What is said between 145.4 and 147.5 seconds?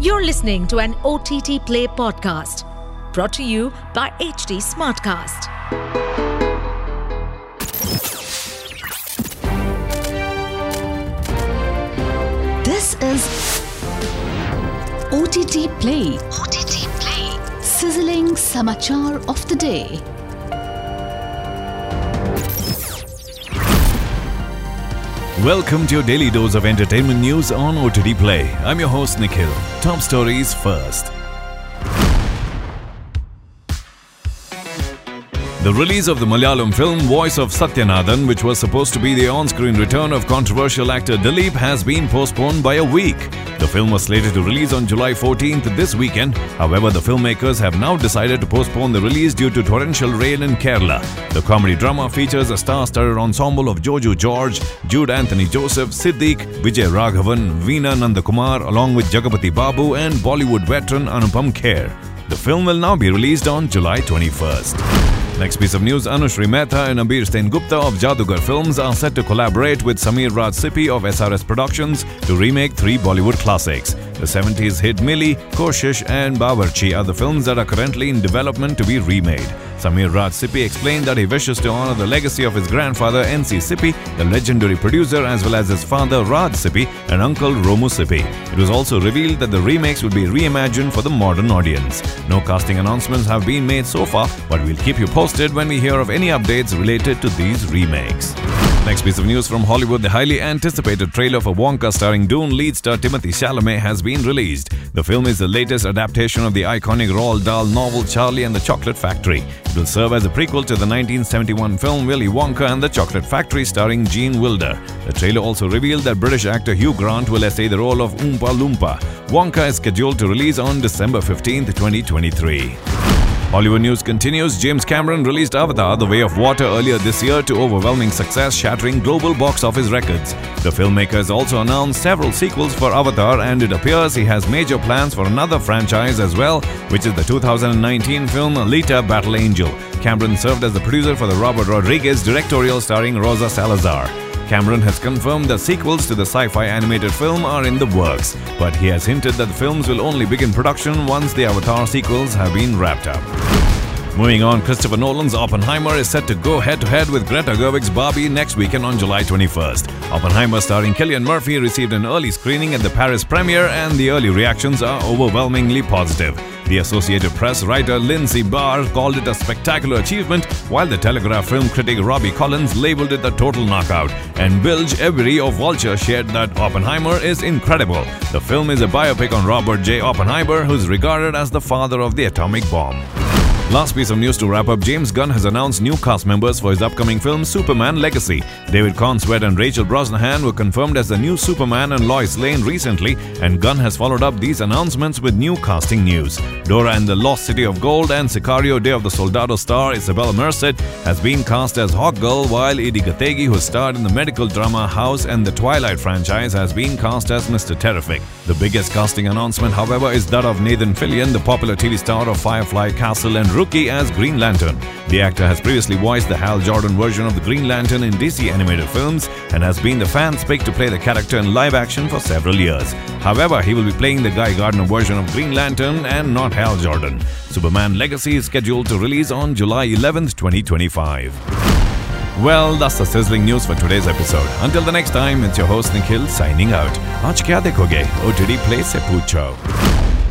that sequels to the sci fi animated film